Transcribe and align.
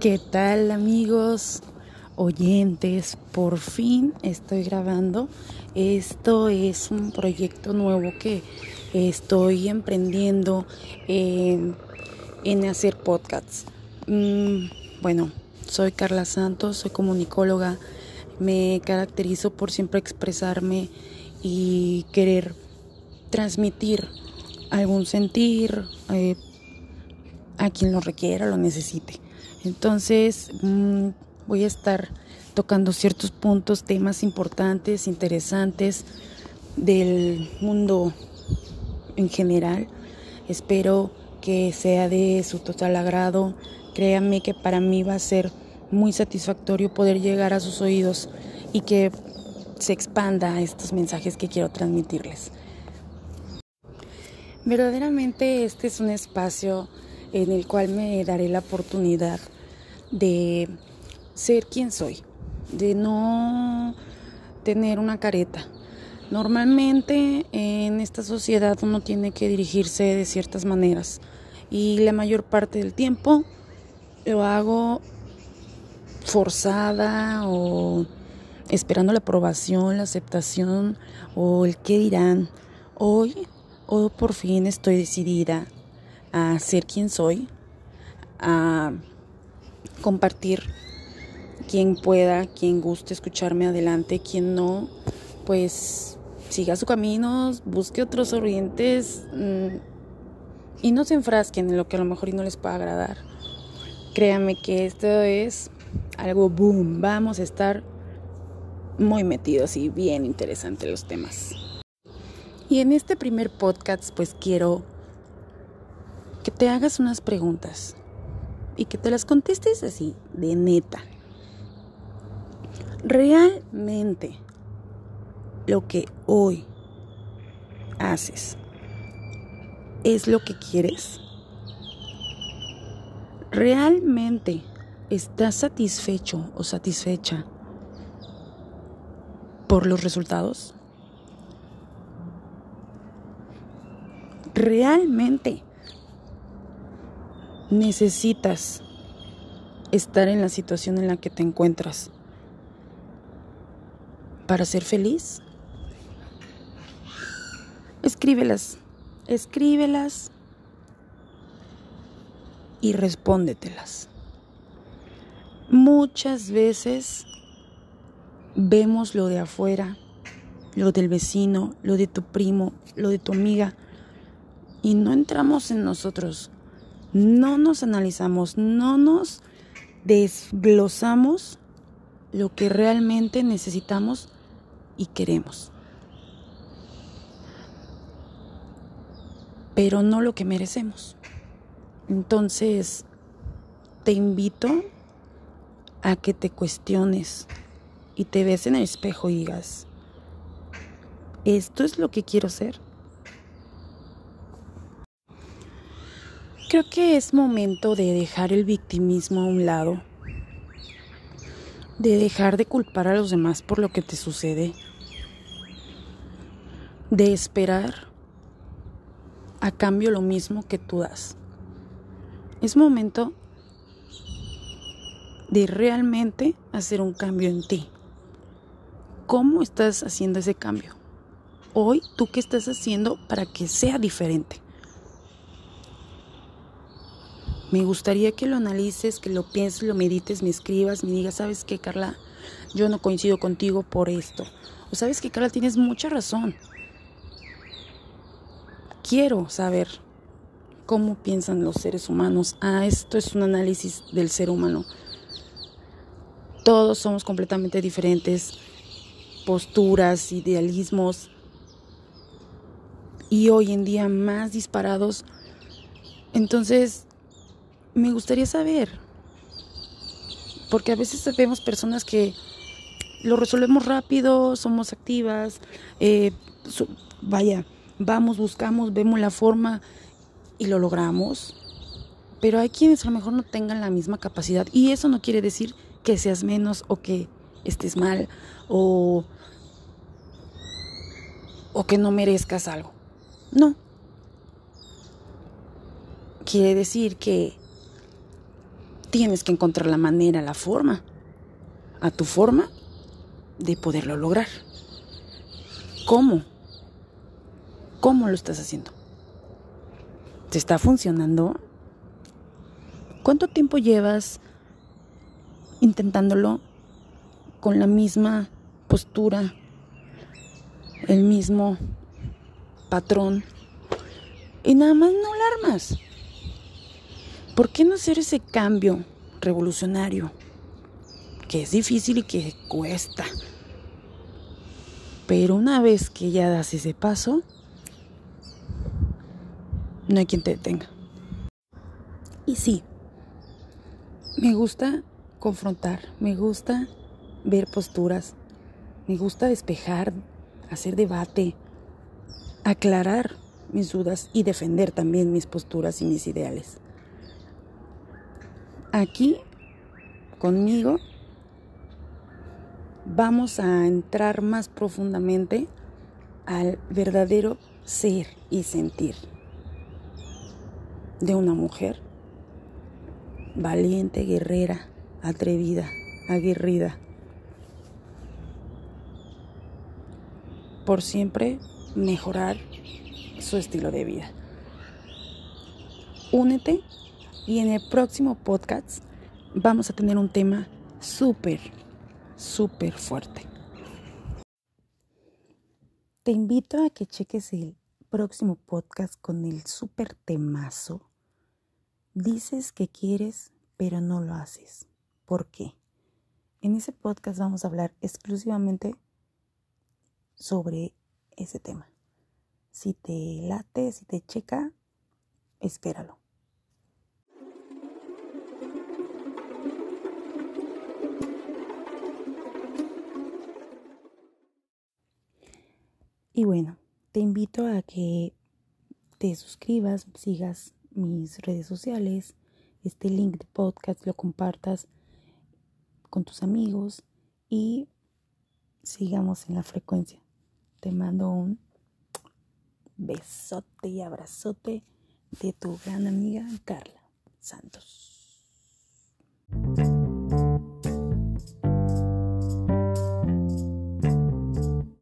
¿Qué 0.00 0.20
tal 0.20 0.70
amigos, 0.70 1.60
oyentes? 2.14 3.18
Por 3.32 3.58
fin 3.58 4.14
estoy 4.22 4.62
grabando. 4.62 5.28
Esto 5.74 6.48
es 6.48 6.92
un 6.92 7.10
proyecto 7.10 7.72
nuevo 7.72 8.12
que 8.16 8.44
estoy 8.94 9.68
emprendiendo 9.68 10.66
en, 11.08 11.74
hacer 12.70 12.96
podcasts. 12.96 13.64
Mm, 14.06 14.66
bueno, 15.02 15.32
soy 15.66 15.90
Carla 15.90 16.26
Santos, 16.26 16.76
soy 16.76 16.92
comunicóloga. 16.92 17.76
Me 18.38 18.80
caracterizo 18.84 19.50
por 19.50 19.72
siempre 19.72 19.98
expresarme 19.98 20.90
y 21.42 22.06
querer 22.12 22.54
transmitir 23.30 24.06
algún 24.70 25.06
sentir 25.06 25.86
eh, 26.12 26.36
a 27.56 27.68
quien 27.70 27.90
lo 27.90 27.98
requiera, 27.98 28.46
lo 28.46 28.58
necesite. 28.58 29.27
Entonces 29.68 30.50
mm, 30.62 31.08
voy 31.46 31.64
a 31.64 31.66
estar 31.66 32.08
tocando 32.54 32.90
ciertos 32.94 33.30
puntos, 33.30 33.84
temas 33.84 34.22
importantes, 34.22 35.06
interesantes 35.06 36.06
del 36.74 37.50
mundo 37.60 38.14
en 39.16 39.28
general. 39.28 39.86
Espero 40.48 41.10
que 41.42 41.74
sea 41.74 42.08
de 42.08 42.42
su 42.44 42.60
total 42.60 42.96
agrado. 42.96 43.54
Créanme 43.94 44.40
que 44.40 44.54
para 44.54 44.80
mí 44.80 45.02
va 45.02 45.16
a 45.16 45.18
ser 45.18 45.52
muy 45.90 46.14
satisfactorio 46.14 46.94
poder 46.94 47.20
llegar 47.20 47.52
a 47.52 47.60
sus 47.60 47.82
oídos 47.82 48.30
y 48.72 48.80
que 48.80 49.12
se 49.78 49.92
expanda 49.92 50.62
estos 50.62 50.94
mensajes 50.94 51.36
que 51.36 51.48
quiero 51.48 51.68
transmitirles. 51.68 52.52
Verdaderamente 54.64 55.64
este 55.64 55.88
es 55.88 56.00
un 56.00 56.08
espacio 56.08 56.88
en 57.34 57.52
el 57.52 57.66
cual 57.66 57.88
me 57.88 58.24
daré 58.24 58.48
la 58.48 58.60
oportunidad 58.60 59.38
de 60.10 60.68
ser 61.34 61.66
quien 61.66 61.90
soy, 61.92 62.18
de 62.72 62.94
no 62.94 63.94
tener 64.64 64.98
una 64.98 65.18
careta. 65.18 65.66
Normalmente 66.30 67.46
en 67.52 68.00
esta 68.00 68.22
sociedad 68.22 68.76
uno 68.82 69.00
tiene 69.00 69.30
que 69.30 69.48
dirigirse 69.48 70.02
de 70.02 70.24
ciertas 70.24 70.64
maneras 70.64 71.20
y 71.70 71.98
la 72.00 72.12
mayor 72.12 72.42
parte 72.42 72.78
del 72.78 72.92
tiempo 72.92 73.44
lo 74.26 74.42
hago 74.42 75.00
forzada 76.24 77.48
o 77.48 78.04
esperando 78.68 79.12
la 79.12 79.20
aprobación, 79.20 79.96
la 79.96 80.02
aceptación 80.02 80.98
o 81.34 81.64
el 81.64 81.76
qué 81.78 81.98
dirán. 81.98 82.50
Hoy, 82.94 83.46
hoy 83.86 84.10
por 84.10 84.34
fin 84.34 84.66
estoy 84.66 84.96
decidida 84.96 85.66
a 86.32 86.58
ser 86.58 86.84
quien 86.84 87.08
soy, 87.08 87.48
a 88.38 88.92
compartir 90.00 90.62
quien 91.68 91.96
pueda, 91.96 92.46
quien 92.46 92.80
guste 92.80 93.14
escucharme 93.14 93.66
adelante, 93.66 94.20
quien 94.20 94.54
no, 94.54 94.88
pues 95.44 96.18
siga 96.48 96.76
su 96.76 96.86
camino, 96.86 97.52
busque 97.64 98.02
otros 98.02 98.32
orientes 98.32 99.24
mm, 99.32 99.76
y 100.82 100.92
no 100.92 101.04
se 101.04 101.14
enfrasquen 101.14 101.68
en 101.68 101.76
lo 101.76 101.88
que 101.88 101.96
a 101.96 101.98
lo 101.98 102.04
mejor 102.04 102.32
no 102.34 102.42
les 102.42 102.56
pueda 102.56 102.76
agradar. 102.76 103.18
Créanme 104.14 104.56
que 104.60 104.86
esto 104.86 105.06
es 105.06 105.70
algo 106.16 106.48
boom, 106.48 107.00
vamos 107.00 107.38
a 107.38 107.42
estar 107.42 107.82
muy 108.98 109.22
metidos 109.22 109.76
y 109.76 109.90
bien 109.90 110.24
interesantes 110.24 110.90
los 110.90 111.04
temas. 111.06 111.52
Y 112.68 112.80
en 112.80 112.92
este 112.92 113.16
primer 113.16 113.50
podcast 113.50 114.10
pues 114.14 114.34
quiero 114.38 114.82
que 116.42 116.50
te 116.50 116.68
hagas 116.68 116.98
unas 116.98 117.20
preguntas 117.20 117.94
y 118.78 118.84
que 118.84 118.96
te 118.96 119.10
las 119.10 119.24
contestes 119.24 119.82
así, 119.82 120.14
de 120.32 120.54
neta. 120.54 121.00
Realmente 123.02 124.38
lo 125.66 125.86
que 125.86 126.06
hoy 126.26 126.64
haces 127.98 128.56
es 130.04 130.28
lo 130.28 130.38
que 130.44 130.56
quieres. 130.56 131.20
¿Realmente 133.50 134.62
estás 135.10 135.56
satisfecho 135.56 136.50
o 136.54 136.62
satisfecha 136.62 137.44
por 139.66 139.86
los 139.86 140.04
resultados? 140.04 140.74
¿Realmente 144.54 145.64
necesitas 147.70 148.82
estar 149.92 150.28
en 150.28 150.40
la 150.40 150.48
situación 150.48 150.98
en 150.98 151.08
la 151.08 151.16
que 151.16 151.30
te 151.30 151.42
encuentras 151.42 152.10
para 154.46 154.64
ser 154.64 154.84
feliz? 154.84 155.42
Escríbelas, 158.02 158.78
escríbelas 159.26 160.30
y 162.80 162.92
respóndetelas. 162.92 164.08
Muchas 165.70 166.50
veces 166.50 167.26
vemos 168.54 169.14
lo 169.14 169.26
de 169.26 169.40
afuera, 169.40 169.98
lo 170.74 170.92
del 170.92 171.08
vecino, 171.08 171.74
lo 171.82 171.96
de 171.96 172.06
tu 172.06 172.22
primo, 172.22 172.72
lo 172.96 173.10
de 173.10 173.18
tu 173.18 173.32
amiga, 173.32 173.74
y 174.80 174.94
no 174.94 175.12
entramos 175.12 175.70
en 175.70 175.84
nosotros 175.84 176.50
no 177.12 177.58
nos 177.58 177.82
analizamos, 177.82 178.56
no 178.56 178.98
nos 178.98 179.42
desglosamos 180.04 181.58
lo 182.32 182.54
que 182.54 182.68
realmente 182.68 183.42
necesitamos 183.42 184.28
y 184.96 185.06
queremos. 185.06 185.70
Pero 189.74 190.02
no 190.02 190.20
lo 190.20 190.34
que 190.34 190.44
merecemos. 190.44 191.16
Entonces, 192.08 193.04
te 194.04 194.12
invito 194.12 194.84
a 196.02 196.16
que 196.16 196.34
te 196.34 196.50
cuestiones 196.50 197.46
y 198.16 198.24
te 198.24 198.44
ves 198.44 198.66
en 198.66 198.74
el 198.74 198.82
espejo 198.82 199.30
y 199.30 199.36
digas, 199.36 199.86
¿esto 201.44 201.84
es 201.84 201.98
lo 201.98 202.10
que 202.10 202.24
quiero 202.24 202.48
ser? 202.48 202.80
Creo 206.68 206.84
que 206.84 207.16
es 207.16 207.32
momento 207.32 207.94
de 207.94 208.12
dejar 208.12 208.52
el 208.52 208.66
victimismo 208.66 209.40
a 209.40 209.46
un 209.46 209.64
lado, 209.64 210.02
de 211.98 212.18
dejar 212.18 212.58
de 212.58 212.66
culpar 212.66 213.08
a 213.08 213.14
los 213.14 213.30
demás 213.30 213.62
por 213.62 213.78
lo 213.78 213.88
que 213.88 214.02
te 214.02 214.16
sucede, 214.16 214.74
de 217.10 217.32
esperar 217.32 218.08
a 219.62 219.70
cambio 219.70 220.10
lo 220.10 220.20
mismo 220.20 220.62
que 220.62 220.76
tú 220.76 220.98
das. 220.98 221.36
Es 222.60 222.76
momento 222.76 223.32
de 225.48 225.66
realmente 225.66 226.54
hacer 226.72 227.00
un 227.00 227.14
cambio 227.14 227.48
en 227.48 227.66
ti. 227.66 227.88
¿Cómo 229.26 229.62
estás 229.62 230.02
haciendo 230.02 230.40
ese 230.40 230.54
cambio? 230.54 230.94
Hoy, 231.72 232.02
¿tú 232.18 232.26
qué 232.26 232.40
estás 232.40 232.68
haciendo 232.68 233.18
para 233.26 233.46
que 233.46 233.68
sea 233.68 233.98
diferente? 233.98 234.60
Me 237.70 237.84
gustaría 237.84 238.32
que 238.32 238.46
lo 238.46 238.56
analices, 238.56 239.18
que 239.20 239.30
lo 239.30 239.42
pienses, 239.42 239.82
lo 239.82 239.94
medites, 239.94 240.42
me 240.42 240.48
escribas, 240.48 241.04
me 241.04 241.10
digas, 241.10 241.34
¿sabes 241.34 241.64
qué, 241.64 241.78
Carla? 241.78 242.16
Yo 242.74 242.88
no 242.88 243.00
coincido 243.00 243.38
contigo 243.38 243.82
por 243.82 244.08
esto. 244.08 244.44
O 244.90 244.96
sabes 244.96 245.20
que, 245.20 245.30
Carla, 245.30 245.50
tienes 245.50 245.76
mucha 245.76 246.08
razón. 246.08 246.54
Quiero 249.02 249.48
saber 249.50 249.88
cómo 250.86 251.16
piensan 251.16 251.62
los 251.62 251.76
seres 251.76 252.08
humanos. 252.08 252.56
Ah, 252.60 252.86
esto 252.86 253.18
es 253.18 253.34
un 253.34 253.42
análisis 253.42 254.04
del 254.12 254.30
ser 254.30 254.48
humano. 254.48 254.86
Todos 256.64 256.98
somos 256.98 257.24
completamente 257.24 257.82
diferentes, 257.82 258.54
posturas, 259.44 260.32
idealismos, 260.32 261.30
y 263.30 263.50
hoy 263.50 263.72
en 263.72 263.84
día 263.84 264.08
más 264.08 264.52
disparados. 264.52 265.24
Entonces, 266.32 267.06
me 267.98 268.12
gustaría 268.12 268.46
saber, 268.46 268.90
porque 270.70 270.92
a 270.92 270.96
veces 270.96 271.36
vemos 271.36 271.60
personas 271.60 272.04
que 272.04 272.34
lo 273.22 273.36
resolvemos 273.36 273.84
rápido, 273.86 274.56
somos 274.56 274.92
activas, 274.92 275.60
eh, 276.00 276.32
vaya, 277.22 277.64
vamos, 277.98 278.38
buscamos, 278.38 278.92
vemos 278.92 279.18
la 279.18 279.30
forma 279.30 279.80
y 280.58 280.66
lo 280.66 280.78
logramos, 280.78 281.54
pero 282.40 282.60
hay 282.60 282.68
quienes 282.68 283.04
a 283.04 283.10
lo 283.10 283.16
mejor 283.16 283.32
no 283.32 283.42
tengan 283.42 283.80
la 283.80 283.90
misma 283.90 284.18
capacidad 284.18 284.66
y 284.72 284.92
eso 284.92 285.08
no 285.08 285.20
quiere 285.20 285.42
decir 285.42 285.74
que 286.04 286.16
seas 286.18 286.44
menos 286.44 286.84
o 286.88 287.00
que 287.00 287.28
estés 287.64 287.96
mal 287.96 288.28
o, 288.68 289.24
o 291.72 291.86
que 291.86 291.98
no 291.98 292.10
merezcas 292.12 292.68
algo. 292.68 292.92
No. 293.50 293.74
Quiere 296.44 296.74
decir 296.74 297.16
que 297.16 297.54
tienes 299.10 299.44
que 299.44 299.52
encontrar 299.52 299.86
la 299.86 299.96
manera, 299.96 300.42
la 300.42 300.54
forma, 300.54 301.02
a 302.00 302.10
tu 302.10 302.24
forma 302.24 302.70
de 303.58 303.76
poderlo 303.76 304.16
lograr. 304.16 304.46
¿Cómo? 306.06 306.44
¿Cómo 308.00 308.28
lo 308.28 308.34
estás 308.34 308.60
haciendo? 308.60 308.92
¿Te 310.50 310.58
está 310.58 310.78
funcionando? 310.78 311.58
¿Cuánto 313.22 313.48
tiempo 313.48 313.78
llevas 313.78 314.40
intentándolo 315.80 316.60
con 317.60 317.78
la 317.78 317.86
misma 317.86 318.48
postura, 318.86 319.54
el 321.06 321.24
mismo 321.24 321.76
patrón 322.88 323.44
y 324.64 324.74
nada 324.74 324.94
más 324.94 325.12
no 325.12 325.28
alarmas? 325.34 325.98
¿Por 327.58 327.70
qué 327.70 327.84
no 327.84 327.96
hacer 327.96 328.20
ese 328.20 328.38
cambio 328.38 329.04
revolucionario? 329.40 330.30
Que 331.48 331.62
es 331.62 331.72
difícil 331.72 332.18
y 332.18 332.22
que 332.22 332.54
cuesta. 332.68 333.24
Pero 335.26 335.56
una 335.56 335.82
vez 335.82 336.08
que 336.08 336.30
ya 336.30 336.50
das 336.50 336.72
ese 336.72 336.94
paso, 336.94 337.42
no 340.06 340.20
hay 340.20 340.26
quien 340.26 340.44
te 340.44 340.52
detenga. 340.52 340.88
Y 342.46 342.54
sí, 342.54 342.84
me 344.40 344.54
gusta 344.54 345.02
confrontar, 345.40 346.02
me 346.20 346.36
gusta 346.36 346.86
ver 347.42 347.66
posturas, 347.66 348.34
me 349.08 349.16
gusta 349.16 349.48
despejar, 349.48 350.12
hacer 350.70 350.94
debate, 350.94 351.56
aclarar 352.62 353.34
mis 353.72 353.90
dudas 353.90 354.30
y 354.32 354.44
defender 354.44 354.92
también 354.92 355.32
mis 355.32 355.46
posturas 355.46 356.00
y 356.02 356.04
mis 356.04 356.28
ideales. 356.28 356.78
Aquí, 358.92 359.36
conmigo, 360.38 360.96
vamos 363.04 363.60
a 363.60 363.86
entrar 363.86 364.40
más 364.40 364.70
profundamente 364.70 365.66
al 366.46 366.78
verdadero 366.88 367.58
ser 367.84 368.28
y 368.48 368.62
sentir 368.62 369.14
de 371.20 371.34
una 371.34 371.52
mujer 371.52 372.00
valiente, 373.54 374.24
guerrera, 374.24 374.88
atrevida, 375.20 375.90
aguerrida. 376.30 376.96
Por 380.86 381.02
siempre 381.02 381.58
mejorar 381.94 382.56
su 383.38 383.58
estilo 383.58 383.90
de 383.90 384.04
vida. 384.04 384.30
Únete 386.32 386.80
y 387.46 387.58
en 387.58 387.70
el 387.70 387.80
próximo 387.88 388.34
podcast 388.36 389.02
vamos 389.54 389.90
a 389.90 389.92
tener 389.92 390.18
un 390.18 390.30
tema 390.32 390.68
súper, 391.00 391.60
súper 392.36 392.92
fuerte. 392.92 393.42
Te 396.22 396.32
invito 396.32 396.84
a 396.84 396.90
que 396.90 397.06
cheques 397.06 397.52
el 397.52 397.76
próximo 398.10 398.56
podcast 398.56 399.14
con 399.20 399.44
el 399.44 399.64
súper 399.64 400.14
temazo. 400.14 401.08
Dices 402.14 402.72
que 402.72 402.88
quieres, 402.88 403.52
pero 403.76 404.00
no 404.00 404.20
lo 404.20 404.34
haces. 404.34 404.86
¿Por 405.24 405.46
qué? 405.46 405.74
En 406.60 406.74
ese 406.74 406.92
podcast 406.92 407.38
vamos 407.38 407.64
a 407.64 407.68
hablar 407.68 407.94
exclusivamente 408.00 408.94
sobre 410.34 410.94
ese 411.36 411.60
tema. 411.60 411.88
Si 412.70 412.94
te 412.94 413.40
late, 413.48 413.92
si 413.92 414.04
te 414.04 414.20
checa, 414.20 414.72
espéralo. 415.60 416.17
Y 426.38 426.44
bueno, 426.44 426.76
te 427.10 427.18
invito 427.18 427.66
a 427.66 427.82
que 427.82 428.32
te 429.18 429.34
suscribas, 429.34 430.06
sigas 430.14 430.72
mis 430.92 431.40
redes 431.40 431.66
sociales, 431.66 432.36
este 432.84 433.10
link 433.10 433.38
de 433.38 433.44
podcast 433.46 434.06
lo 434.06 434.14
compartas 434.14 434.86
con 436.10 436.22
tus 436.22 436.44
amigos 436.44 437.02
y 437.48 437.88
sigamos 438.84 439.48
en 439.48 439.56
la 439.56 439.64
frecuencia. 439.64 440.22
Te 440.78 440.92
mando 440.92 441.28
un 441.28 441.58
besote 442.96 443.88
y 443.88 444.00
abrazote 444.02 444.84
de 445.42 445.52
tu 445.52 445.76
gran 445.84 446.06
amiga 446.06 446.46
Carla 446.64 447.02
Santos. 447.40 448.17